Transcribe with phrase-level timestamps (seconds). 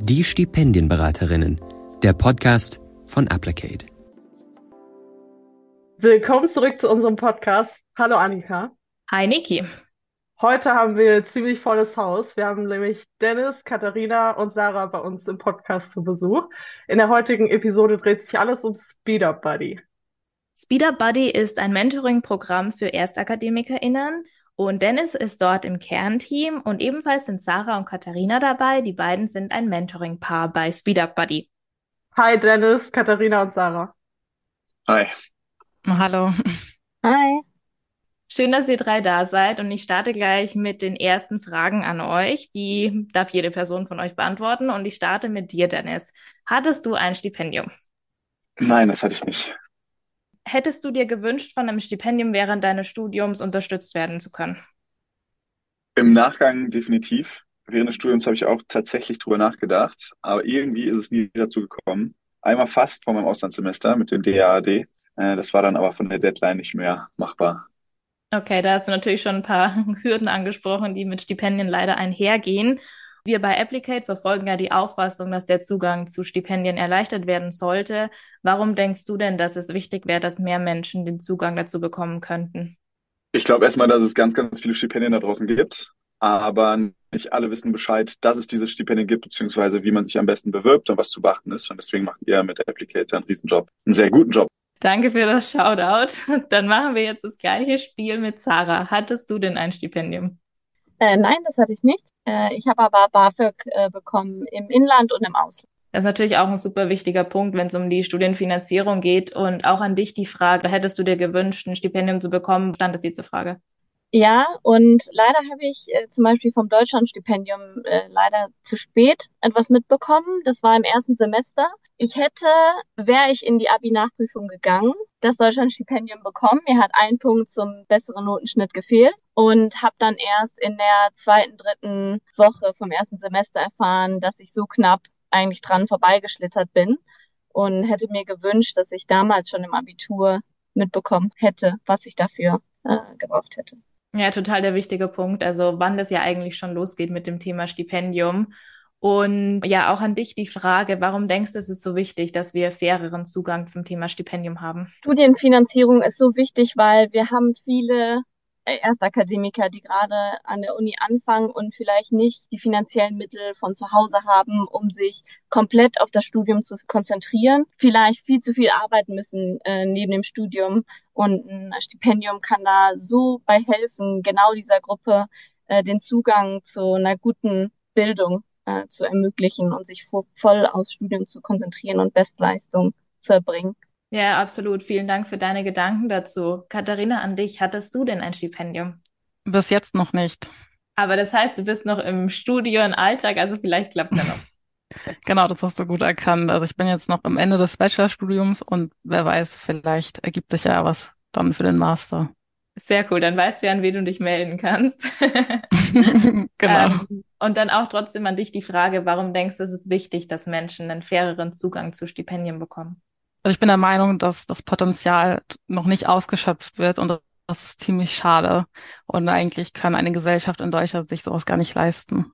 [0.00, 1.60] Die Stipendienberaterinnen,
[2.04, 3.86] der Podcast von Applicate.
[5.98, 7.74] Willkommen zurück zu unserem Podcast.
[7.98, 8.70] Hallo Annika.
[9.10, 9.64] Hi Niki.
[10.40, 12.36] Heute haben wir ziemlich volles Haus.
[12.36, 16.48] Wir haben nämlich Dennis, Katharina und Sarah bei uns im Podcast zu Besuch.
[16.86, 19.80] In der heutigen Episode dreht sich alles um Speed Up Buddy.
[20.56, 24.24] Speed Up Buddy ist ein Mentoring-Programm für ErstakademikerInnen
[24.58, 28.80] und Dennis ist dort im Kernteam und ebenfalls sind Sarah und Katharina dabei.
[28.80, 31.48] Die beiden sind ein Mentoring-Paar bei Speed Up Buddy.
[32.16, 33.94] Hi Dennis, Katharina und Sarah.
[34.88, 35.06] Hi.
[35.86, 36.32] Hallo.
[37.04, 37.40] Hi.
[38.26, 42.00] Schön, dass ihr drei da seid und ich starte gleich mit den ersten Fragen an
[42.00, 42.50] euch.
[42.52, 46.12] Die darf jede Person von euch beantworten und ich starte mit dir, Dennis.
[46.46, 47.70] Hattest du ein Stipendium?
[48.58, 49.56] Nein, das hatte ich nicht.
[50.48, 54.56] Hättest du dir gewünscht, von einem Stipendium während deines Studiums unterstützt werden zu können?
[55.94, 57.42] Im Nachgang definitiv.
[57.66, 61.60] Während des Studiums habe ich auch tatsächlich drüber nachgedacht, aber irgendwie ist es nie dazu
[61.68, 62.14] gekommen.
[62.40, 64.68] Einmal fast vor meinem Auslandssemester mit dem DAAD.
[64.68, 64.86] Äh,
[65.36, 67.66] das war dann aber von der Deadline nicht mehr machbar.
[68.30, 72.78] Okay, da hast du natürlich schon ein paar Hürden angesprochen, die mit Stipendien leider einhergehen.
[73.24, 78.10] Wir bei Applicate verfolgen ja die Auffassung, dass der Zugang zu Stipendien erleichtert werden sollte.
[78.42, 82.20] Warum denkst du denn, dass es wichtig wäre, dass mehr Menschen den Zugang dazu bekommen
[82.20, 82.76] könnten?
[83.32, 87.50] Ich glaube erstmal, dass es ganz, ganz viele Stipendien da draußen gibt, aber nicht alle
[87.50, 90.98] wissen Bescheid, dass es diese Stipendien gibt, beziehungsweise wie man sich am besten bewirbt und
[90.98, 91.70] was zu beachten ist.
[91.70, 94.48] Und deswegen macht ihr mit Applicate einen Riesenjob, einen sehr guten Job.
[94.80, 96.46] Danke für das Shoutout.
[96.50, 98.90] Dann machen wir jetzt das gleiche Spiel mit Sarah.
[98.90, 100.38] Hattest du denn ein Stipendium?
[101.00, 102.04] Äh, nein, das hatte ich nicht.
[102.26, 105.68] Äh, ich habe aber BAföG äh, bekommen im Inland und im Ausland.
[105.92, 109.34] Das ist natürlich auch ein super wichtiger Punkt, wenn es um die Studienfinanzierung geht.
[109.34, 112.74] Und auch an dich die Frage, hättest du dir gewünscht, ein Stipendium zu bekommen?
[112.74, 113.60] Stand dir zur Frage?
[114.10, 119.68] Ja, und leider habe ich äh, zum Beispiel vom Deutschlandstipendium äh, leider zu spät etwas
[119.68, 120.40] mitbekommen.
[120.44, 121.68] Das war im ersten Semester.
[121.98, 122.46] Ich hätte,
[122.96, 126.62] wäre ich in die Abi-Nachprüfung gegangen, das Deutschlandstipendium bekommen.
[126.66, 131.58] Mir hat ein Punkt zum besseren Notenschnitt gefehlt und habe dann erst in der zweiten,
[131.58, 136.96] dritten Woche vom ersten Semester erfahren, dass ich so knapp eigentlich dran vorbeigeschlittert bin
[137.48, 140.40] und hätte mir gewünscht, dass ich damals schon im Abitur
[140.72, 143.76] mitbekommen hätte, was ich dafür äh, gebraucht hätte.
[144.14, 145.42] Ja, total der wichtige Punkt.
[145.42, 148.52] Also wann das ja eigentlich schon losgeht mit dem Thema Stipendium.
[149.00, 152.52] Und ja, auch an dich die Frage, warum denkst du, es ist so wichtig, dass
[152.52, 154.92] wir faireren Zugang zum Thema Stipendium haben?
[155.02, 158.22] Studienfinanzierung ist so wichtig, weil wir haben viele
[158.76, 163.90] Erstakademiker, die gerade an der Uni anfangen und vielleicht nicht die finanziellen Mittel von zu
[163.92, 169.14] Hause haben, um sich komplett auf das Studium zu konzentrieren, vielleicht viel zu viel arbeiten
[169.14, 174.80] müssen äh, neben dem Studium und ein Stipendium kann da so bei helfen, genau dieser
[174.80, 175.26] Gruppe
[175.66, 181.26] äh, den Zugang zu einer guten Bildung äh, zu ermöglichen und sich voll aufs Studium
[181.26, 183.74] zu konzentrieren und Bestleistung zu erbringen.
[184.10, 184.82] Ja, absolut.
[184.82, 186.62] Vielen Dank für deine Gedanken dazu.
[186.68, 188.96] Katharina, an dich, hattest du denn ein Stipendium?
[189.44, 190.50] Bis jetzt noch nicht.
[190.96, 194.24] Aber das heißt, du bist noch im Studio, im Alltag, also vielleicht klappt es ja
[194.24, 194.40] noch.
[195.26, 196.50] Genau, das hast du gut erkannt.
[196.50, 200.64] Also ich bin jetzt noch am Ende des Bachelorstudiums und wer weiß, vielleicht ergibt sich
[200.64, 202.30] ja was dann für den Master.
[202.80, 205.06] Sehr cool, dann weißt du, an wen du dich melden kannst.
[206.58, 206.86] genau.
[206.86, 210.26] Ähm, und dann auch trotzdem an dich die Frage, warum denkst du, es ist wichtig,
[210.26, 213.02] dass Menschen einen faireren Zugang zu Stipendien bekommen?
[213.42, 217.80] Also ich bin der Meinung, dass das Potenzial noch nicht ausgeschöpft wird und das ist
[217.80, 218.66] ziemlich schade.
[219.06, 222.32] Und eigentlich kann eine Gesellschaft in Deutschland sich sowas gar nicht leisten.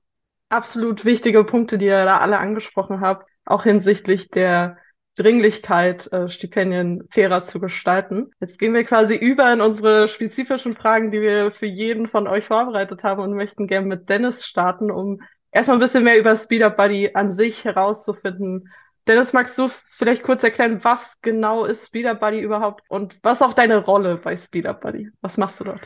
[0.48, 4.78] Absolut wichtige Punkte, die ihr da alle angesprochen habt, auch hinsichtlich der
[5.16, 8.32] Dringlichkeit, äh, Stipendien fairer zu gestalten.
[8.40, 12.46] Jetzt gehen wir quasi über in unsere spezifischen Fragen, die wir für jeden von euch
[12.46, 15.22] vorbereitet haben und möchten gerne mit Dennis starten, um
[15.52, 18.72] erstmal ein bisschen mehr über Speed Up Buddy an sich herauszufinden
[19.06, 23.52] Dennis, magst du vielleicht kurz erklären, was genau ist Speeder Buddy überhaupt und was auch
[23.52, 25.10] deine Rolle bei Speeder Buddy?
[25.20, 25.82] Was machst du dort?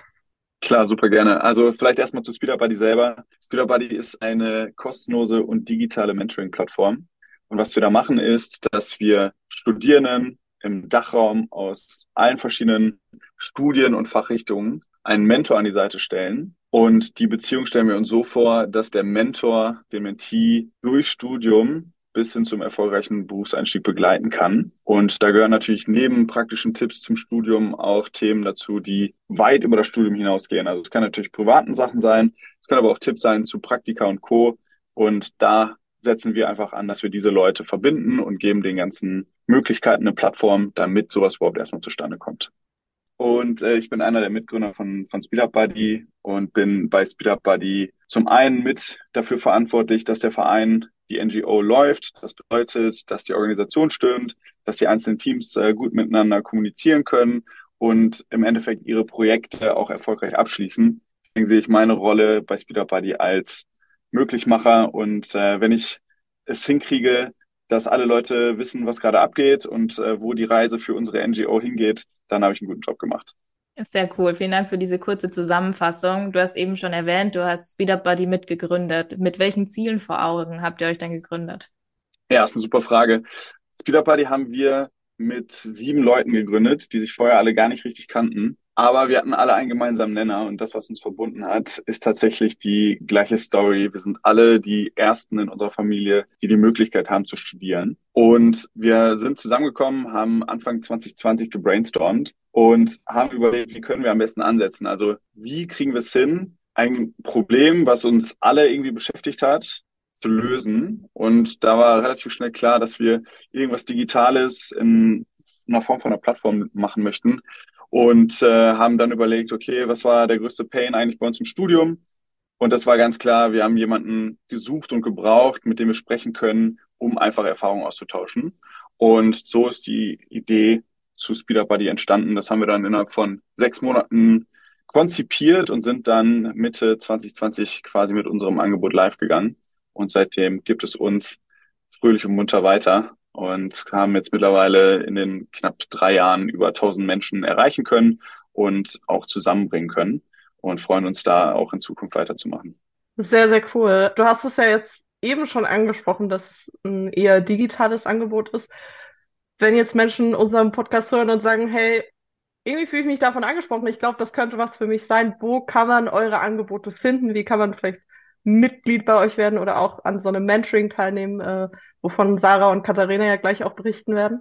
[0.61, 1.43] Klar, super gerne.
[1.43, 3.25] Also vielleicht erstmal zu Speeder Buddy selber.
[3.43, 7.09] Speeder Buddy ist eine kostenlose und digitale Mentoring-Plattform.
[7.49, 13.01] Und was wir da machen ist, dass wir Studierenden im Dachraum aus allen verschiedenen
[13.37, 16.57] Studien und Fachrichtungen einen Mentor an die Seite stellen.
[16.71, 21.93] Und die Beziehung stellen wir uns so vor, dass der Mentor den Mentee durch Studium
[22.19, 24.73] bis hin zum erfolgreichen Berufseinstieg begleiten kann.
[24.83, 29.77] Und da gehören natürlich neben praktischen Tipps zum Studium auch Themen dazu, die weit über
[29.77, 30.67] das Studium hinausgehen.
[30.67, 34.05] Also es kann natürlich privaten Sachen sein, es kann aber auch Tipps sein zu Praktika
[34.07, 34.59] und Co.
[34.95, 39.29] Und da setzen wir einfach an, dass wir diese Leute verbinden und geben den ganzen
[39.47, 42.51] Möglichkeiten eine Plattform, damit sowas überhaupt erstmal zustande kommt.
[43.17, 47.45] Und äh, ich bin einer der Mitgründer von, von Speed Buddy und bin bei Speed
[47.45, 52.23] Buddy zum einen mit dafür verantwortlich, dass der Verein die NGO läuft.
[52.23, 57.45] Das bedeutet, dass die Organisation stimmt, dass die einzelnen Teams äh, gut miteinander kommunizieren können
[57.79, 61.01] und im Endeffekt ihre Projekte auch erfolgreich abschließen.
[61.27, 63.65] Deswegen sehe ich meine Rolle bei Speed Up Buddy als
[64.11, 66.01] Möglichmacher und äh, wenn ich
[66.45, 67.33] es hinkriege,
[67.69, 71.61] dass alle Leute wissen, was gerade abgeht und äh, wo die Reise für unsere NGO
[71.61, 73.35] hingeht, dann habe ich einen guten Job gemacht.
[73.91, 74.35] Sehr cool.
[74.35, 76.33] Vielen Dank für diese kurze Zusammenfassung.
[76.33, 79.19] Du hast eben schon erwähnt, du hast Speed Up Buddy mitgegründet.
[79.19, 81.71] Mit welchen Zielen vor Augen habt ihr euch dann gegründet?
[82.31, 83.23] Ja, ist eine super Frage.
[83.81, 87.85] Speed Up Buddy haben wir mit sieben Leuten gegründet, die sich vorher alle gar nicht
[87.85, 88.59] richtig kannten.
[88.79, 92.61] Aber wir hatten alle einen gemeinsamen Nenner und das, was uns verbunden hat, ist tatsächlich
[92.61, 93.93] die gleiche Story.
[93.93, 97.97] Wir sind alle die Ersten in unserer Familie, die die Möglichkeit haben zu studieren.
[98.13, 104.19] Und wir sind zusammengekommen, haben Anfang 2020 gebrainstormt und haben überlegt, wie können wir am
[104.19, 104.87] besten ansetzen.
[104.87, 109.83] Also wie kriegen wir es hin, ein Problem, was uns alle irgendwie beschäftigt hat,
[110.21, 111.09] zu lösen.
[111.15, 115.27] Und da war relativ schnell klar, dass wir irgendwas Digitales in
[115.67, 117.41] einer Form von einer Plattform machen möchten
[117.91, 121.47] und äh, haben dann überlegt, okay, was war der größte Pain eigentlich bei uns im
[121.47, 122.05] Studium?
[122.59, 126.33] Und das war ganz klar, wir haben jemanden gesucht und gebraucht, mit dem wir sprechen
[126.33, 128.59] können, um einfach Erfahrungen auszutauschen.
[128.97, 130.83] Und so ist die Idee
[131.17, 132.35] zu Speed Up Buddy entstanden.
[132.35, 134.47] Das haben wir dann innerhalb von sechs Monaten
[134.87, 139.57] konzipiert und sind dann Mitte 2020 quasi mit unserem Angebot live gegangen.
[139.93, 141.39] Und seitdem gibt es uns
[142.01, 147.07] fröhlich und munter weiter und haben jetzt mittlerweile in den knapp drei Jahren über 1000
[147.07, 148.21] Menschen erreichen können
[148.51, 150.23] und auch zusammenbringen können
[150.57, 152.77] und freuen uns da auch in Zukunft weiterzumachen.
[153.17, 154.11] Sehr, sehr cool.
[154.17, 154.93] Du hast es ja jetzt
[155.23, 158.69] eben schon angesprochen, dass es ein eher digitales Angebot ist.
[159.61, 162.03] Wenn jetzt Menschen unseren Podcast hören und sagen, hey,
[162.65, 165.37] irgendwie fühle ich mich davon angesprochen, ich glaube, das könnte was für mich sein.
[165.39, 167.35] Wo kann man eure Angebote finden?
[167.35, 168.01] Wie kann man vielleicht
[168.45, 171.69] Mitglied bei euch werden oder auch an so einem Mentoring teilnehmen, äh,
[172.03, 174.41] wovon Sarah und Katharina ja gleich auch berichten werden?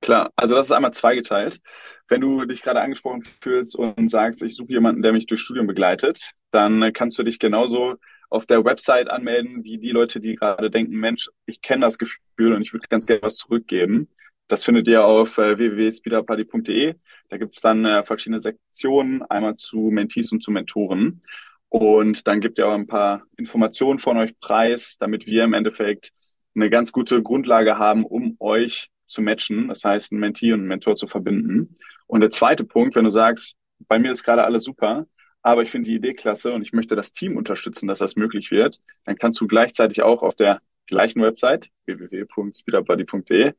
[0.00, 1.60] Klar, also das ist einmal zweigeteilt.
[2.08, 5.66] Wenn du dich gerade angesprochen fühlst und sagst, ich suche jemanden, der mich durch Studium
[5.66, 7.96] begleitet, dann kannst du dich genauso
[8.28, 12.52] auf der Website anmelden, wie die Leute, die gerade denken, Mensch, ich kenne das Gefühl
[12.52, 14.08] und ich würde ganz gerne was zurückgeben.
[14.48, 16.94] Das findet ihr auf äh, www.speederparty.de.
[17.30, 21.22] Da gibt's dann äh, verschiedene Sektionen, einmal zu Mentees und zu Mentoren.
[21.74, 26.12] Und dann gibt ihr auch ein paar Informationen von euch preis, damit wir im Endeffekt
[26.54, 30.68] eine ganz gute Grundlage haben, um euch zu matchen, das heißt, einen Mentee und einen
[30.68, 31.76] Mentor zu verbinden.
[32.06, 33.56] Und der zweite Punkt, wenn du sagst,
[33.88, 35.08] bei mir ist gerade alles super,
[35.42, 38.52] aber ich finde die Idee klasse und ich möchte das Team unterstützen, dass das möglich
[38.52, 43.52] wird, dann kannst du gleichzeitig auch auf der gleichen Website www.speederbuddy.de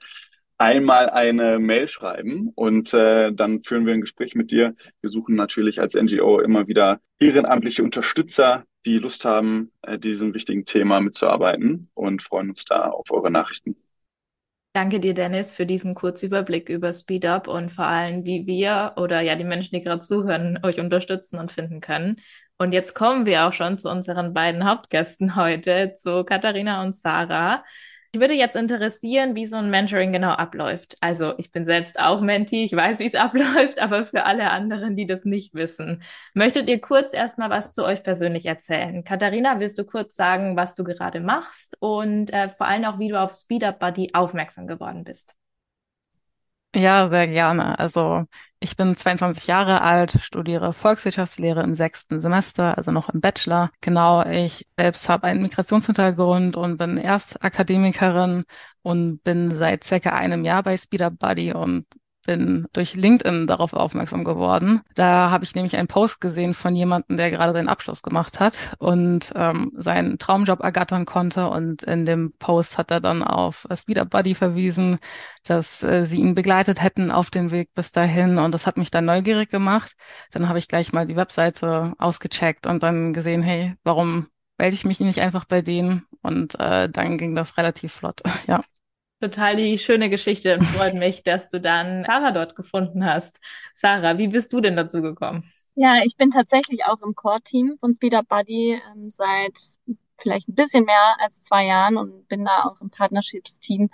[0.57, 4.75] einmal eine Mail schreiben und äh, dann führen wir ein Gespräch mit dir.
[5.01, 10.65] Wir suchen natürlich als NGO immer wieder ehrenamtliche Unterstützer, die Lust haben, äh, diesem wichtigen
[10.65, 13.75] Thema mitzuarbeiten und freuen uns da auf eure Nachrichten.
[14.73, 19.21] Danke dir, Dennis, für diesen kurzen Überblick über SpeedUp und vor allem, wie wir oder
[19.21, 22.17] ja die Menschen, die gerade zuhören, euch unterstützen und finden können.
[22.57, 27.63] Und jetzt kommen wir auch schon zu unseren beiden Hauptgästen heute, zu Katharina und Sarah.
[28.15, 30.95] Ich würde jetzt interessieren, wie so ein Mentoring genau abläuft.
[31.01, 34.95] Also ich bin selbst auch Mentee, ich weiß, wie es abläuft, aber für alle anderen,
[34.95, 36.01] die das nicht wissen,
[36.33, 39.03] möchtet ihr kurz erstmal was zu euch persönlich erzählen?
[39.03, 43.09] Katharina, willst du kurz sagen, was du gerade machst und äh, vor allem auch, wie
[43.09, 45.35] du auf Speed Up Buddy aufmerksam geworden bist?
[46.77, 47.79] Ja, sehr gerne.
[47.79, 48.25] Also
[48.59, 53.71] ich bin 22 Jahre alt, studiere Volkswirtschaftslehre im sechsten Semester, also noch im Bachelor.
[53.79, 58.43] Genau, ich selbst habe einen Migrationshintergrund und bin Erstakademikerin
[58.81, 61.85] und bin seit circa einem Jahr bei Speed Buddy und
[62.25, 64.81] bin durch LinkedIn darauf aufmerksam geworden.
[64.95, 68.57] Da habe ich nämlich einen Post gesehen von jemandem, der gerade seinen Abschluss gemacht hat
[68.79, 71.47] und ähm, seinen Traumjob ergattern konnte.
[71.49, 74.99] Und in dem Post hat er dann auf Speed Up Buddy verwiesen,
[75.43, 78.37] dass äh, sie ihn begleitet hätten auf dem Weg bis dahin.
[78.37, 79.95] Und das hat mich dann neugierig gemacht.
[80.31, 84.27] Dann habe ich gleich mal die Webseite ausgecheckt und dann gesehen, hey, warum
[84.57, 86.05] melde ich mich nicht einfach bei denen?
[86.21, 88.63] Und äh, dann ging das relativ flott, ja.
[89.25, 93.39] Total die schöne Geschichte und freut mich, dass du dann Sarah dort gefunden hast.
[93.73, 95.43] Sarah, wie bist du denn dazu gekommen?
[95.73, 99.53] Ja, ich bin tatsächlich auch im Core-Team von Speed Up Buddy ähm, seit
[100.19, 103.89] vielleicht ein bisschen mehr als zwei Jahren und bin da auch im Partnerships-Team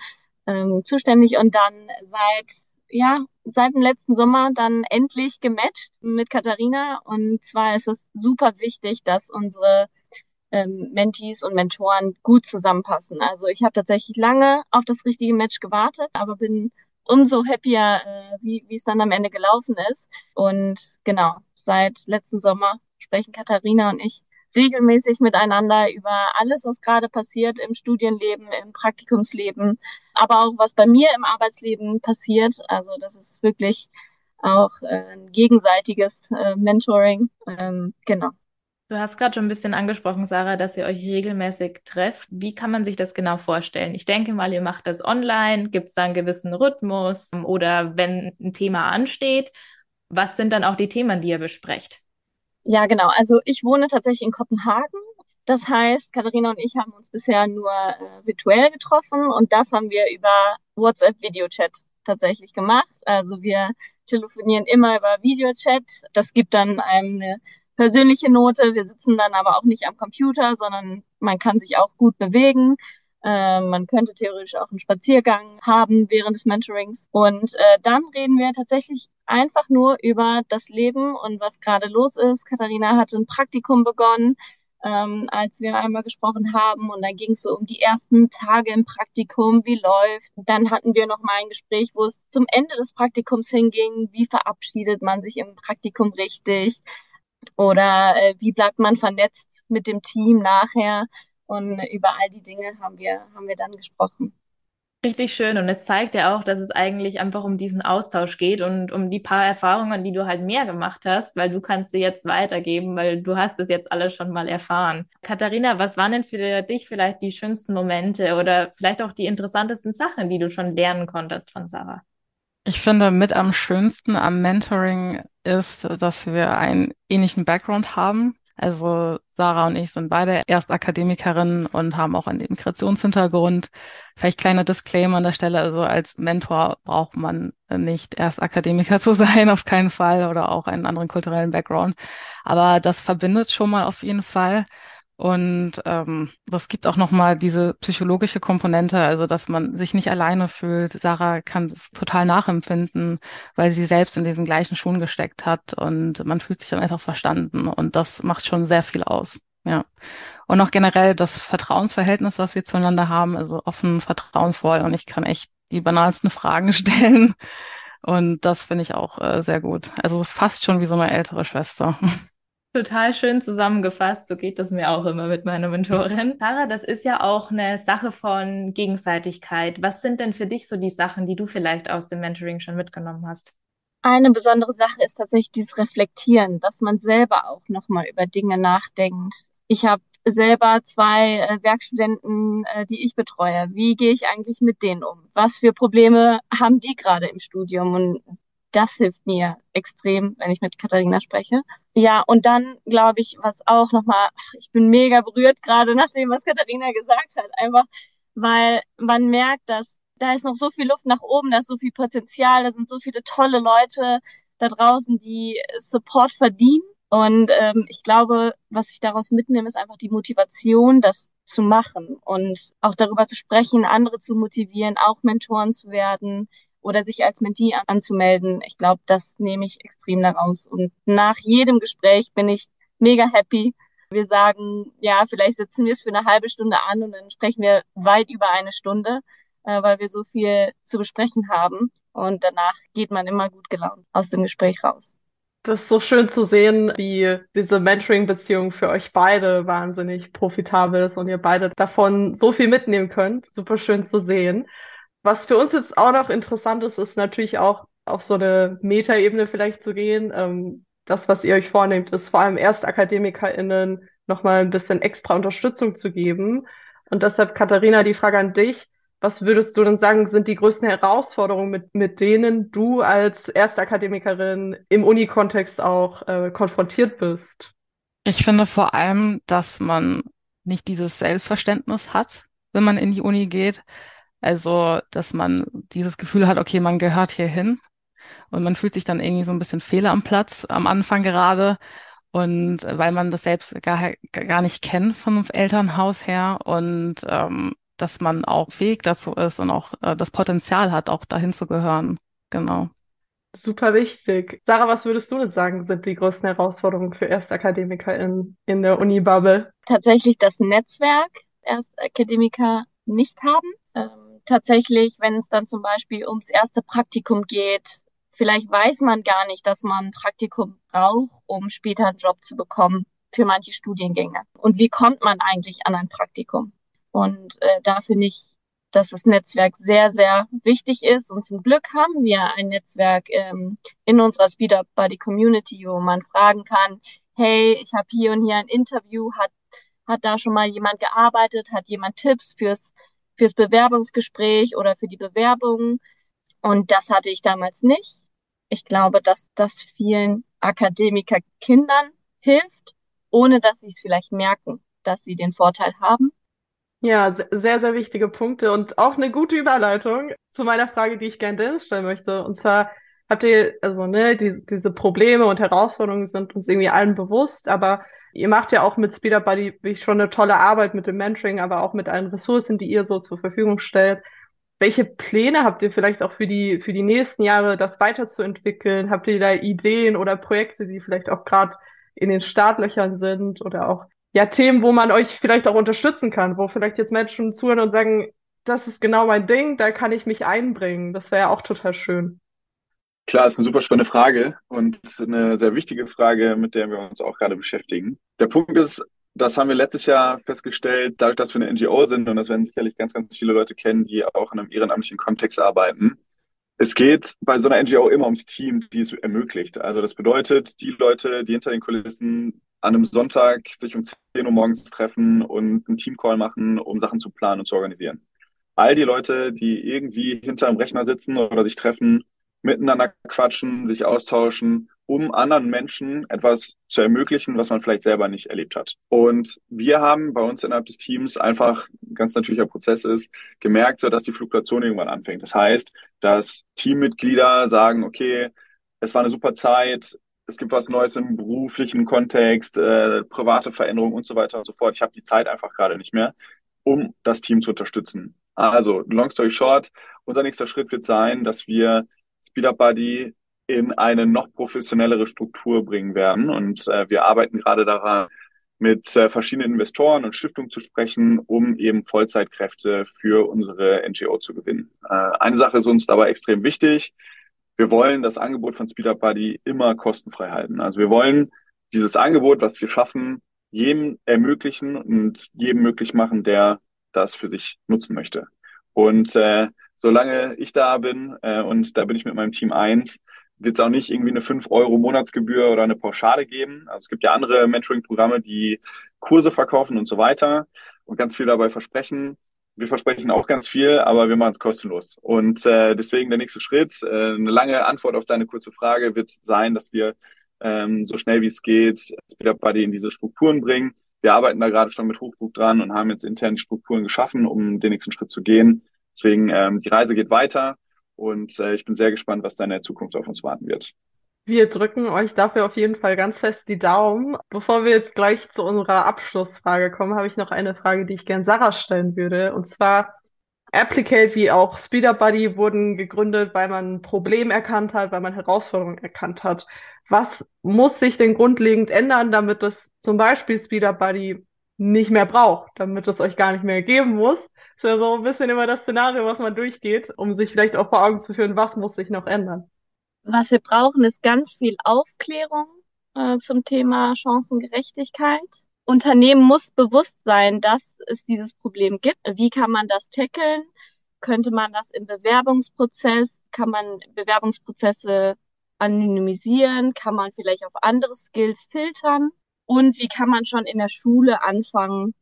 [0.48, 2.52] ähm, zuständig und dann seit
[2.90, 7.00] ja, seit dem letzten Sommer dann endlich gematcht mit Katharina.
[7.06, 9.88] Und zwar ist es super wichtig, dass unsere
[10.52, 13.22] ähm, Mentees und Mentoren gut zusammenpassen.
[13.22, 16.72] Also ich habe tatsächlich lange auf das richtige Match gewartet, aber bin
[17.04, 20.08] umso happier, äh, wie es dann am Ende gelaufen ist.
[20.34, 24.24] Und genau, seit letzten Sommer sprechen Katharina und ich
[24.56, 29.80] regelmäßig miteinander über alles, was gerade passiert im Studienleben, im Praktikumsleben,
[30.14, 32.56] aber auch was bei mir im Arbeitsleben passiert.
[32.68, 33.90] Also das ist wirklich
[34.40, 37.30] auch äh, ein gegenseitiges äh, Mentoring.
[37.48, 38.30] Ähm, genau.
[38.92, 42.28] Du hast gerade schon ein bisschen angesprochen, Sarah, dass ihr euch regelmäßig trefft.
[42.30, 43.96] Wie kann man sich das genau vorstellen?
[43.96, 45.70] Ich denke mal, ihr macht das online.
[45.70, 47.32] Gibt es da einen gewissen Rhythmus?
[47.46, 49.54] Oder wenn ein Thema ansteht,
[50.10, 52.02] was sind dann auch die Themen, die ihr besprecht?
[52.66, 53.10] Ja, genau.
[53.16, 55.00] Also ich wohne tatsächlich in Kopenhagen.
[55.46, 59.90] Das heißt, Katharina und ich haben uns bisher nur äh, virtuell getroffen und das haben
[59.90, 61.72] wir über WhatsApp Videochat
[62.04, 62.90] tatsächlich gemacht.
[63.06, 63.70] Also wir
[64.06, 65.84] telefonieren immer über Videochat.
[66.12, 67.38] Das gibt dann einem eine
[67.82, 68.76] persönliche Note.
[68.76, 72.76] Wir sitzen dann aber auch nicht am Computer, sondern man kann sich auch gut bewegen.
[73.24, 77.04] Äh, man könnte theoretisch auch einen Spaziergang haben während des Mentorings.
[77.10, 82.18] Und äh, dann reden wir tatsächlich einfach nur über das Leben und was gerade los
[82.18, 82.46] ist.
[82.46, 84.36] Katharina hatte ein Praktikum begonnen,
[84.84, 86.92] ähm, als wir einmal gesprochen haben.
[86.92, 90.30] Und dann ging es so um die ersten Tage im Praktikum, wie läuft.
[90.36, 94.10] Dann hatten wir noch mal ein Gespräch, wo es zum Ende des Praktikums hinging.
[94.12, 96.80] Wie verabschiedet man sich im Praktikum richtig?
[97.56, 101.06] Oder äh, wie bleibt man vernetzt mit dem Team nachher?
[101.46, 104.34] Und über all die Dinge haben wir, haben wir dann gesprochen.
[105.04, 105.58] Richtig schön.
[105.58, 109.10] Und es zeigt ja auch, dass es eigentlich einfach um diesen Austausch geht und um
[109.10, 112.96] die paar Erfahrungen, die du halt mehr gemacht hast, weil du kannst sie jetzt weitergeben,
[112.96, 115.08] weil du hast es jetzt alles schon mal erfahren.
[115.24, 119.92] Katharina, was waren denn für dich vielleicht die schönsten Momente oder vielleicht auch die interessantesten
[119.92, 122.04] Sachen, die du schon lernen konntest von Sarah?
[122.64, 128.36] Ich finde, mit am schönsten am Mentoring ist, dass wir einen ähnlichen Background haben.
[128.56, 133.70] Also Sarah und ich sind beide Erstakademikerinnen und haben auch einen Migrationshintergrund.
[134.16, 139.14] Vielleicht kleiner Disclaimer an der Stelle, also als Mentor braucht man nicht erst Akademiker zu
[139.16, 141.96] sein, auf keinen Fall, oder auch einen anderen kulturellen Background.
[142.44, 144.66] Aber das verbindet schon mal auf jeden Fall.
[145.22, 150.48] Und ähm, das gibt auch nochmal diese psychologische Komponente, also dass man sich nicht alleine
[150.48, 150.94] fühlt.
[150.94, 153.20] Sarah kann es total nachempfinden,
[153.56, 157.00] weil sie selbst in diesen gleichen Schuhen gesteckt hat und man fühlt sich dann einfach
[157.00, 159.40] verstanden und das macht schon sehr viel aus.
[159.64, 159.86] Ja.
[160.48, 165.24] Und auch generell das Vertrauensverhältnis, was wir zueinander haben, also offen, vertrauensvoll und ich kann
[165.24, 167.36] echt die banalsten Fragen stellen.
[168.02, 169.92] Und das finde ich auch äh, sehr gut.
[170.02, 172.00] Also fast schon wie so eine ältere Schwester.
[172.74, 174.28] Total schön zusammengefasst.
[174.28, 176.36] So geht das mir auch immer mit meiner Mentorin.
[176.40, 179.82] Sarah, das ist ja auch eine Sache von Gegenseitigkeit.
[179.82, 182.76] Was sind denn für dich so die Sachen, die du vielleicht aus dem Mentoring schon
[182.76, 183.54] mitgenommen hast?
[184.04, 189.34] Eine besondere Sache ist tatsächlich dieses Reflektieren, dass man selber auch nochmal über Dinge nachdenkt.
[189.68, 193.68] Ich habe selber zwei äh, Werkstudenten, äh, die ich betreue.
[193.74, 195.30] Wie gehe ich eigentlich mit denen um?
[195.34, 197.94] Was für Probleme haben die gerade im Studium?
[197.94, 198.24] Und
[198.72, 201.62] das hilft mir extrem, wenn ich mit Katharina spreche.
[201.94, 206.30] Ja, und dann glaube ich, was auch nochmal, ich bin mega berührt gerade nach dem,
[206.30, 207.84] was Katharina gesagt hat, einfach,
[208.36, 211.78] weil man merkt, dass da ist noch so viel Luft nach oben, da ist so
[211.78, 214.20] viel Potenzial, da sind so viele tolle Leute
[214.60, 216.84] da draußen, die Support verdienen.
[217.10, 222.18] Und ähm, ich glaube, was ich daraus mitnehme, ist einfach die Motivation, das zu machen
[222.24, 226.48] und auch darüber zu sprechen, andere zu motivieren, auch Mentoren zu werden,
[226.82, 228.62] oder sich als Mentee anzumelden.
[228.66, 230.68] Ich glaube, das nehme ich extrem daraus.
[230.68, 232.68] Und nach jedem Gespräch bin ich
[233.00, 233.74] mega happy.
[234.10, 237.62] Wir sagen, ja, vielleicht setzen wir es für eine halbe Stunde an und dann sprechen
[237.62, 239.20] wir weit über eine Stunde,
[239.64, 241.92] äh, weil wir so viel zu besprechen haben.
[242.14, 245.16] Und danach geht man immer gut gelaunt aus dem Gespräch raus.
[245.64, 251.18] Das ist so schön zu sehen, wie diese Mentoring-Beziehung für euch beide wahnsinnig profitabel ist
[251.18, 253.46] und ihr beide davon so viel mitnehmen könnt.
[253.54, 254.68] Super schön zu sehen.
[255.24, 259.48] Was für uns jetzt auch noch interessant ist, ist natürlich auch auf so eine Metaebene
[259.48, 260.32] vielleicht zu gehen.
[260.36, 265.96] Ähm, das, was ihr euch vornehmt, ist vor allem ErstakademikerInnen nochmal ein bisschen extra Unterstützung
[265.96, 266.66] zu geben.
[267.10, 268.88] Und deshalb, Katharina, die Frage an dich.
[269.20, 274.78] Was würdest du denn sagen, sind die größten Herausforderungen, mit, mit denen du als Erstakademikerin
[274.90, 277.72] im Uni-Kontext auch äh, konfrontiert bist?
[278.24, 280.24] Ich finde vor allem, dass man
[280.64, 283.84] nicht dieses Selbstverständnis hat, wenn man in die Uni geht.
[284.42, 287.80] Also, dass man dieses Gefühl hat, okay, man gehört hier hin
[288.50, 291.78] und man fühlt sich dann irgendwie so ein bisschen fehl am Platz, am Anfang gerade.
[292.32, 298.22] Und weil man das selbst gar, gar nicht kennt vom Elternhaus her und ähm, dass
[298.22, 302.18] man auch fähig dazu ist und auch äh, das Potenzial hat, auch dahin zu gehören.
[302.50, 302.90] Genau.
[303.54, 304.62] Super wichtig.
[304.66, 308.98] Sarah, was würdest du denn sagen, sind die größten Herausforderungen für Erstakademiker in, in der
[308.98, 309.74] Uni-Bubble?
[309.86, 311.32] Tatsächlich das Netzwerk
[311.64, 313.68] Erstakademiker nicht haben.
[314.46, 318.00] Tatsächlich, wenn es dann zum Beispiel ums erste Praktikum geht,
[318.32, 322.56] vielleicht weiß man gar nicht, dass man ein Praktikum braucht, um später einen Job zu
[322.56, 323.06] bekommen.
[323.34, 324.42] für manche Studiengänge.
[324.54, 326.74] Und wie kommt man eigentlich an ein Praktikum?
[327.12, 328.46] Und äh, da finde ich,
[328.92, 331.32] dass das Netzwerk sehr, sehr wichtig ist.
[331.32, 336.00] Und zum Glück haben wir ein Netzwerk ähm, in unserer Speed Up Buddy Community, wo
[336.00, 337.02] man fragen kann,
[337.36, 339.52] hey, ich habe hier und hier ein Interview, hat,
[340.08, 342.94] hat da schon mal jemand gearbeitet, hat jemand Tipps fürs,
[343.42, 346.00] fürs Bewerbungsgespräch oder für die Bewerbung?
[346.62, 348.20] Und das hatte ich damals nicht.
[348.70, 352.94] Ich glaube, dass das vielen Akademikerkindern hilft,
[353.32, 356.32] ohne dass sie es vielleicht merken, dass sie den Vorteil haben.
[357.00, 361.40] Ja, sehr, sehr wichtige Punkte und auch eine gute Überleitung zu meiner Frage, die ich
[361.40, 362.44] gerne Dennis stellen möchte.
[362.44, 362.92] Und zwar
[363.32, 368.04] habt ihr, also ne, die, diese Probleme und Herausforderungen sind uns irgendwie allen bewusst, aber
[368.34, 371.62] ihr macht ja auch mit Speed Up Buddy schon eine tolle Arbeit mit dem Mentoring,
[371.62, 374.22] aber auch mit allen Ressourcen, die ihr so zur Verfügung stellt.
[374.80, 379.10] Welche Pläne habt ihr vielleicht auch für die, für die nächsten Jahre, das weiterzuentwickeln?
[379.10, 381.76] Habt ihr da Ideen oder Projekte, die vielleicht auch gerade
[382.16, 386.58] in den Startlöchern sind oder auch ja Themen, wo man euch vielleicht auch unterstützen kann,
[386.58, 388.28] wo vielleicht jetzt Menschen zuhören und sagen,
[388.66, 391.14] das ist genau mein Ding, da kann ich mich einbringen.
[391.14, 392.42] Das wäre ja auch total schön.
[393.28, 397.22] Klar, ist eine super spannende Frage und eine sehr wichtige Frage, mit der wir uns
[397.22, 398.20] auch gerade beschäftigen.
[398.40, 399.04] Der Punkt ist,
[399.36, 402.66] das haben wir letztes Jahr festgestellt, dadurch, dass wir eine NGO sind und das werden
[402.66, 406.18] sicherlich ganz, ganz viele Leute kennen, die auch in einem ehrenamtlichen Kontext arbeiten.
[406.78, 409.80] Es geht bei so einer NGO immer ums Team, die es ermöglicht.
[409.80, 414.46] Also das bedeutet, die Leute, die hinter den Kulissen an einem Sonntag sich um 10
[414.46, 418.26] Uhr morgens treffen und einen Teamcall machen, um Sachen zu planen und zu organisieren.
[418.76, 422.24] All die Leute, die irgendwie hinter einem Rechner sitzen oder sich treffen,
[422.62, 428.46] miteinander quatschen, sich austauschen um anderen Menschen etwas zu ermöglichen, was man vielleicht selber nicht
[428.46, 428.96] erlebt hat.
[429.10, 434.00] Und wir haben bei uns innerhalb des Teams einfach ein ganz natürlicher Prozess ist, gemerkt,
[434.00, 435.42] so dass die Fluktuation irgendwann anfängt.
[435.44, 435.92] Das heißt,
[436.22, 438.52] dass Teammitglieder sagen, okay,
[439.02, 444.14] es war eine super Zeit, es gibt was Neues im beruflichen Kontext, äh, private Veränderungen
[444.14, 444.96] und so weiter und so fort.
[444.96, 446.36] Ich habe die Zeit einfach gerade nicht mehr,
[446.84, 448.36] um das Team zu unterstützen.
[448.56, 449.92] Also, long story short,
[450.24, 452.08] unser nächster Schritt wird sein, dass wir
[452.52, 453.34] Speed Up Buddy
[453.68, 456.50] in eine noch professionellere Struktur bringen werden.
[456.50, 458.28] Und äh, wir arbeiten gerade daran,
[458.80, 464.56] mit äh, verschiedenen Investoren und Stiftungen zu sprechen, um eben Vollzeitkräfte für unsere NGO zu
[464.56, 464.90] gewinnen.
[465.08, 467.14] Äh, eine Sache ist uns dabei extrem wichtig.
[467.78, 470.82] Wir wollen das Angebot von Speed Up Buddy immer kostenfrei halten.
[470.82, 471.52] Also wir wollen
[471.94, 476.80] dieses Angebot, was wir schaffen, jedem ermöglichen und jedem möglich machen, der
[477.14, 478.48] das für sich nutzen möchte.
[478.94, 479.68] Und äh,
[480.02, 483.20] solange ich da bin, äh, und da bin ich mit meinem Team eins,
[483.60, 486.86] wird es auch nicht irgendwie eine 5 Euro Monatsgebühr oder eine Pauschale geben.
[486.88, 488.82] Also es gibt ja andere Mentoring-Programme, die
[489.20, 490.68] Kurse verkaufen und so weiter
[491.06, 492.38] und ganz viel dabei versprechen.
[492.76, 495.20] Wir versprechen auch ganz viel, aber wir machen es kostenlos.
[495.22, 499.30] Und äh, deswegen der nächste Schritt, äh, eine lange Antwort auf deine kurze Frage wird
[499.44, 500.16] sein, dass wir
[500.62, 503.94] ähm, so schnell wie es geht Speed Buddy in diese Strukturen bringen.
[504.22, 507.46] Wir arbeiten da gerade schon mit Hochdruck dran und haben jetzt intern die Strukturen geschaffen,
[507.46, 508.84] um den nächsten Schritt zu gehen.
[509.14, 510.76] Deswegen ähm, die Reise geht weiter.
[511.16, 513.94] Und äh, ich bin sehr gespannt, was da in der Zukunft auf uns warten wird.
[514.46, 517.38] Wir drücken euch dafür auf jeden Fall ganz fest die Daumen.
[517.50, 521.28] Bevor wir jetzt gleich zu unserer Abschlussfrage kommen, habe ich noch eine Frage, die ich
[521.28, 522.56] gern Sarah stellen würde.
[522.56, 523.14] Und zwar,
[523.72, 528.34] Applicate wie auch Speeder Buddy wurden gegründet, weil man ein Problem erkannt hat, weil man
[528.34, 529.68] Herausforderungen erkannt hat.
[530.10, 534.46] Was muss sich denn grundlegend ändern, damit es zum Beispiel Speeder Buddy
[534.78, 537.40] nicht mehr braucht, damit es euch gar nicht mehr geben muss?
[537.84, 540.90] Ist ja so ein bisschen immer das Szenario, was man durchgeht, um sich vielleicht auch
[540.90, 542.70] vor Augen zu führen, was muss sich noch ändern.
[543.24, 545.66] Was wir brauchen, ist ganz viel Aufklärung
[546.14, 548.40] äh, zum Thema Chancengerechtigkeit.
[548.86, 552.20] Unternehmen muss bewusst sein, dass es dieses Problem gibt.
[552.36, 553.64] Wie kann man das tackeln?
[554.20, 558.36] Könnte man das im Bewerbungsprozess, kann man Bewerbungsprozesse
[558.78, 559.96] anonymisieren?
[559.96, 562.30] Kann man vielleicht auf andere Skills filtern?
[562.66, 565.16] Und wie kann man schon in der Schule anfangen,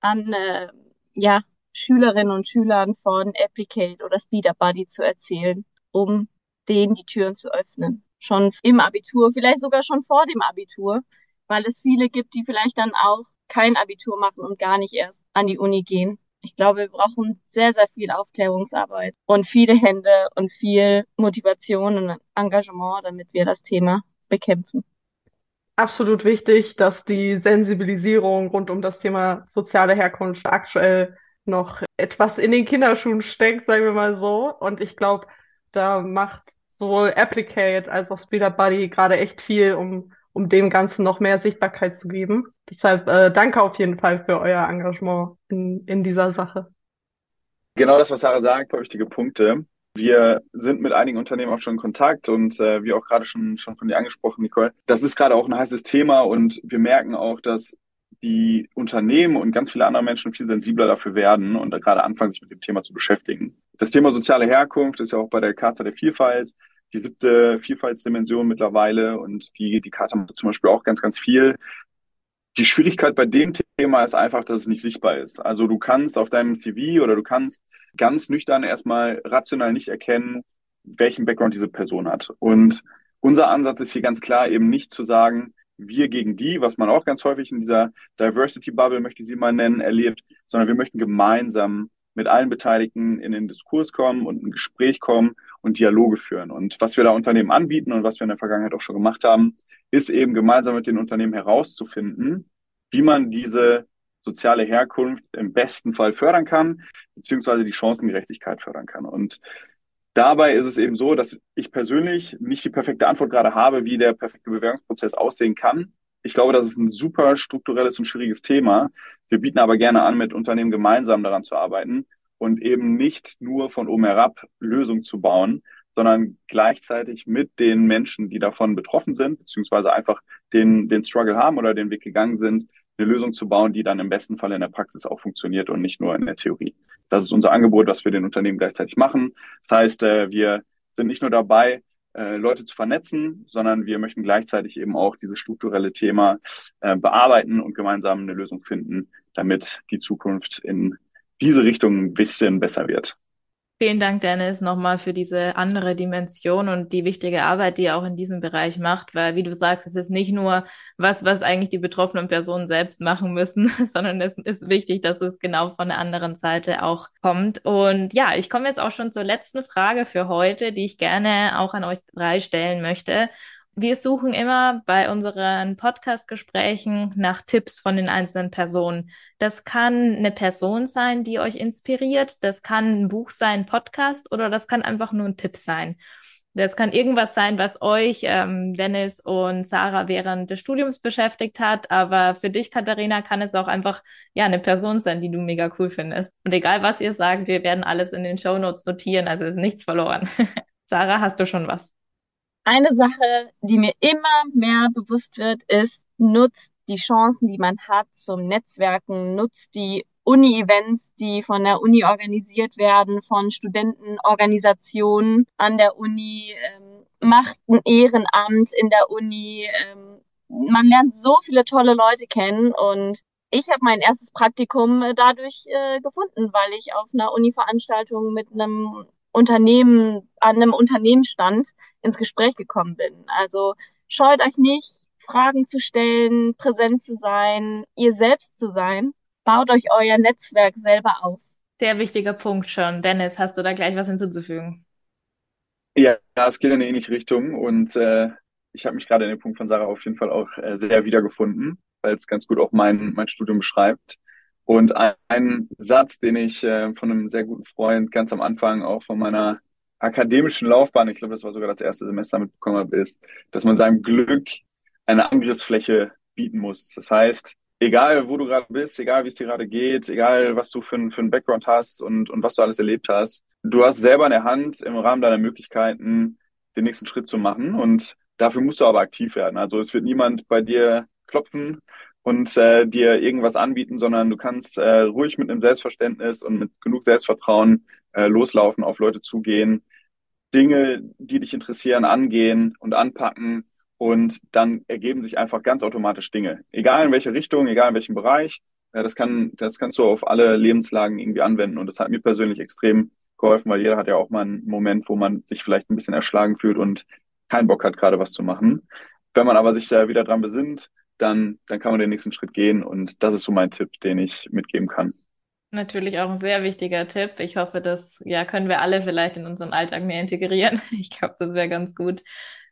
[0.00, 0.68] an äh,
[1.14, 1.42] ja,
[1.74, 6.28] Schülerinnen und Schülern von Applicate oder Speeder Buddy zu erzählen, um
[6.68, 8.04] denen die Türen zu öffnen.
[8.18, 11.00] Schon im Abitur, vielleicht sogar schon vor dem Abitur,
[11.48, 15.22] weil es viele gibt, die vielleicht dann auch kein Abitur machen und gar nicht erst
[15.34, 16.18] an die Uni gehen.
[16.40, 22.18] Ich glaube, wir brauchen sehr, sehr viel Aufklärungsarbeit und viele Hände und viel Motivation und
[22.34, 24.84] Engagement, damit wir das Thema bekämpfen.
[25.76, 32.50] Absolut wichtig, dass die Sensibilisierung rund um das Thema soziale Herkunft aktuell noch etwas in
[32.50, 34.52] den Kinderschuhen steckt, sagen wir mal so.
[34.52, 35.26] Und ich glaube,
[35.72, 41.02] da macht sowohl Applicate als auch Speeder Buddy gerade echt viel, um, um dem Ganzen
[41.04, 42.46] noch mehr Sichtbarkeit zu geben.
[42.68, 46.68] Deshalb äh, danke auf jeden Fall für euer Engagement in, in dieser Sache.
[47.76, 49.64] Genau das, was Sarah sagt, paar wichtige Punkte.
[49.96, 53.58] Wir sind mit einigen Unternehmen auch schon in Kontakt und äh, wie auch gerade schon,
[53.58, 57.14] schon von dir angesprochen, Nicole, das ist gerade auch ein heißes Thema und wir merken
[57.14, 57.76] auch, dass
[58.24, 62.40] die Unternehmen und ganz viele andere Menschen viel sensibler dafür werden und gerade anfangen, sich
[62.40, 63.54] mit dem Thema zu beschäftigen.
[63.76, 66.54] Das Thema soziale Herkunft ist ja auch bei der Charta der Vielfalt
[66.94, 71.56] die siebte Vielfaltsdimension mittlerweile und die, die Charta macht zum Beispiel auch ganz, ganz viel.
[72.56, 75.44] Die Schwierigkeit bei dem Thema ist einfach, dass es nicht sichtbar ist.
[75.44, 77.62] Also du kannst auf deinem CV oder du kannst
[77.96, 80.42] ganz nüchtern erstmal rational nicht erkennen,
[80.84, 82.30] welchen Background diese Person hat.
[82.38, 82.82] Und
[83.20, 86.88] unser Ansatz ist hier ganz klar eben nicht zu sagen, wir gegen die, was man
[86.88, 90.74] auch ganz häufig in dieser Diversity Bubble, möchte ich sie mal nennen, erlebt, sondern wir
[90.74, 96.16] möchten gemeinsam mit allen Beteiligten in den Diskurs kommen und ein Gespräch kommen und Dialoge
[96.16, 96.50] führen.
[96.50, 99.24] Und was wir da Unternehmen anbieten und was wir in der Vergangenheit auch schon gemacht
[99.24, 99.58] haben,
[99.90, 102.48] ist eben gemeinsam mit den Unternehmen herauszufinden,
[102.90, 103.86] wie man diese
[104.22, 106.82] soziale Herkunft im besten Fall fördern kann,
[107.14, 109.04] beziehungsweise die Chancengerechtigkeit fördern kann.
[109.04, 109.40] Und
[110.14, 113.98] dabei ist es eben so, dass ich persönlich nicht die perfekte Antwort gerade habe, wie
[113.98, 115.92] der perfekte Bewerbungsprozess aussehen kann.
[116.22, 118.90] Ich glaube, das ist ein super strukturelles und schwieriges Thema.
[119.28, 122.06] Wir bieten aber gerne an, mit Unternehmen gemeinsam daran zu arbeiten
[122.38, 125.62] und eben nicht nur von oben herab Lösungen zu bauen,
[125.94, 130.20] sondern gleichzeitig mit den Menschen, die davon betroffen sind, beziehungsweise einfach
[130.52, 133.98] den, den Struggle haben oder den Weg gegangen sind, eine Lösung zu bauen, die dann
[133.98, 136.74] im besten Fall in der Praxis auch funktioniert und nicht nur in der Theorie.
[137.08, 139.34] Das ist unser Angebot, was wir den Unternehmen gleichzeitig machen.
[139.68, 140.62] Das heißt, äh, wir
[140.96, 141.82] sind nicht nur dabei,
[142.16, 146.38] äh, Leute zu vernetzen, sondern wir möchten gleichzeitig eben auch dieses strukturelle Thema
[146.80, 150.96] äh, bearbeiten und gemeinsam eine Lösung finden, damit die Zukunft in
[151.40, 153.16] diese Richtung ein bisschen besser wird.
[153.84, 158.04] Vielen Dank, Dennis, nochmal für diese andere Dimension und die wichtige Arbeit, die ihr auch
[158.04, 160.64] in diesem Bereich macht, weil, wie du sagst, es ist nicht nur
[160.96, 165.38] was, was eigentlich die betroffenen Personen selbst machen müssen, sondern es ist wichtig, dass es
[165.38, 167.62] genau von der anderen Seite auch kommt.
[167.66, 171.58] Und ja, ich komme jetzt auch schon zur letzten Frage für heute, die ich gerne
[171.58, 173.28] auch an euch drei stellen möchte.
[173.76, 179.10] Wir suchen immer bei unseren Podcast-Gesprächen nach Tipps von den einzelnen Personen.
[179.38, 182.44] Das kann eine Person sein, die euch inspiriert.
[182.44, 185.96] Das kann ein Buch sein, Podcast oder das kann einfach nur ein Tipp sein.
[186.56, 191.90] Das kann irgendwas sein, was euch, ähm, Dennis und Sarah während des Studiums beschäftigt hat.
[191.90, 195.68] Aber für dich, Katharina, kann es auch einfach ja eine Person sein, die du mega
[195.80, 196.36] cool findest.
[196.44, 199.26] Und egal, was ihr sagt, wir werden alles in den Show Notes notieren.
[199.26, 200.28] Also ist nichts verloren.
[200.86, 201.90] Sarah, hast du schon was?
[202.64, 208.06] Eine Sache, die mir immer mehr bewusst wird, ist, nutzt die Chancen, die man hat
[208.12, 215.98] zum Netzwerken, nutzt die Uni-Events, die von der Uni organisiert werden, von Studentenorganisationen an der
[215.98, 219.68] Uni, ähm, macht ein Ehrenamt in der Uni.
[219.90, 225.14] Ähm, man lernt so viele tolle Leute kennen und ich habe mein erstes Praktikum äh,
[225.14, 231.68] dadurch äh, gefunden, weil ich auf einer Uni-Veranstaltung mit einem Unternehmen, an einem Unternehmensstand
[232.02, 233.24] ins Gespräch gekommen bin.
[233.26, 233.74] Also
[234.08, 239.12] scheut euch nicht, Fragen zu stellen, präsent zu sein, ihr selbst zu sein.
[239.44, 241.42] Baut euch euer Netzwerk selber auf.
[241.80, 243.02] Sehr wichtiger Punkt schon.
[243.02, 244.84] Dennis, hast du da gleich was hinzuzufügen?
[245.96, 248.30] Ja, es geht in eine ähnliche Richtung und äh,
[248.72, 251.04] ich habe mich gerade in dem Punkt von Sarah auf jeden Fall auch äh, sehr
[251.04, 254.18] wiedergefunden, weil es ganz gut auch mein, mein Studium beschreibt.
[254.64, 258.82] Und ein, ein Satz, den ich äh, von einem sehr guten Freund ganz am Anfang
[258.82, 259.60] auch von meiner
[259.98, 263.18] akademischen Laufbahn, ich glaube, das war sogar das erste Semester mitbekommen habe, ist,
[263.50, 264.48] dass man seinem Glück
[265.06, 266.90] eine Angriffsfläche bieten muss.
[266.94, 270.70] Das heißt, egal wo du gerade bist, egal wie es dir gerade geht, egal was
[270.70, 273.84] du für, ein, für einen Background hast und, und was du alles erlebt hast, du
[273.84, 276.38] hast selber in der Hand, im Rahmen deiner Möglichkeiten
[276.76, 279.58] den nächsten Schritt zu machen und dafür musst du aber aktiv werden.
[279.58, 281.80] Also es wird niemand bei dir klopfen
[282.24, 286.70] und äh, dir irgendwas anbieten, sondern du kannst äh, ruhig mit einem Selbstverständnis und mit
[286.80, 289.84] genug Selbstvertrauen äh, loslaufen, auf Leute zugehen,
[290.54, 296.64] Dinge, die dich interessieren, angehen und anpacken und dann ergeben sich einfach ganz automatisch Dinge.
[296.72, 300.26] Egal in welche Richtung, egal in welchem Bereich, äh, das kann, das kannst du auf
[300.26, 304.16] alle Lebenslagen irgendwie anwenden und das hat mir persönlich extrem geholfen, weil jeder hat ja
[304.16, 307.04] auch mal einen Moment, wo man sich vielleicht ein bisschen erschlagen fühlt und
[307.50, 308.88] keinen Bock hat, gerade was zu machen.
[309.34, 312.52] Wenn man aber sich da wieder dran besinnt, dann, dann kann man den nächsten Schritt
[312.52, 312.82] gehen.
[312.82, 315.14] Und das ist so mein Tipp, den ich mitgeben kann.
[315.70, 317.40] Natürlich auch ein sehr wichtiger Tipp.
[317.40, 320.80] Ich hoffe, das ja, können wir alle vielleicht in unseren Alltag mehr integrieren.
[320.92, 322.22] Ich glaube, das wäre ganz gut.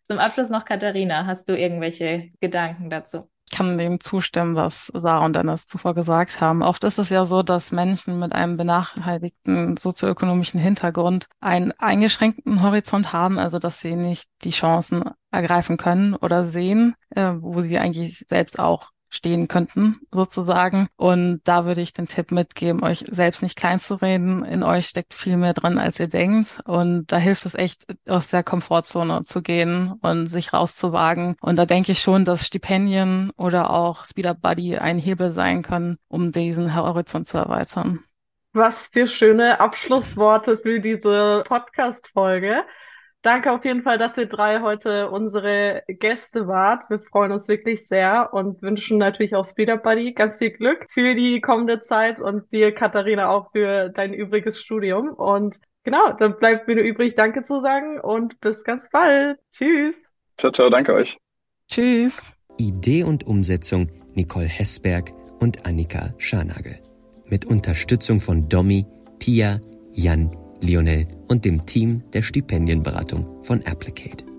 [0.05, 3.32] Zum Abschluss noch, Katharina, hast du irgendwelche Gedanken dazu?
[3.53, 6.63] Ich kann dem zustimmen, was Sarah und Dennis zuvor gesagt haben.
[6.63, 13.13] Oft ist es ja so, dass Menschen mit einem benachteiligten sozioökonomischen Hintergrund einen eingeschränkten Horizont
[13.13, 18.25] haben, also dass sie nicht die Chancen ergreifen können oder sehen, äh, wo sie eigentlich
[18.27, 20.89] selbst auch stehen könnten, sozusagen.
[20.97, 24.45] Und da würde ich den Tipp mitgeben, euch selbst nicht klein zu reden.
[24.45, 26.61] In euch steckt viel mehr drin, als ihr denkt.
[26.65, 31.37] Und da hilft es echt, aus der Komfortzone zu gehen und sich rauszuwagen.
[31.41, 35.63] Und da denke ich schon, dass Stipendien oder auch Speed Up Buddy ein Hebel sein
[35.63, 38.01] können, um diesen Horizont zu erweitern.
[38.55, 42.65] Was für schöne Abschlussworte für diese Podcast-Folge.
[43.23, 46.91] Danke auf jeden Fall, dass ihr drei heute unsere Gäste wart.
[46.91, 51.15] Wir freuen uns wirklich sehr und wünschen natürlich auch Speeder Buddy ganz viel Glück für
[51.15, 55.11] die kommende Zeit und dir, Katharina, auch für dein übriges Studium.
[55.11, 59.39] Und genau, dann bleibt mir nur übrig, Danke zu sagen und bis ganz bald.
[59.53, 59.95] Tschüss.
[60.37, 61.17] Ciao, ciao, danke euch.
[61.69, 62.21] Tschüss.
[62.59, 66.77] Idee und Umsetzung Nicole Hessberg und Annika Scharnagel.
[67.27, 68.85] Mit Unterstützung von Domi,
[69.21, 69.61] Pia,
[69.93, 70.31] Jan,
[70.63, 74.32] Lionel und dem Team der Stipendienberatung von Applicate.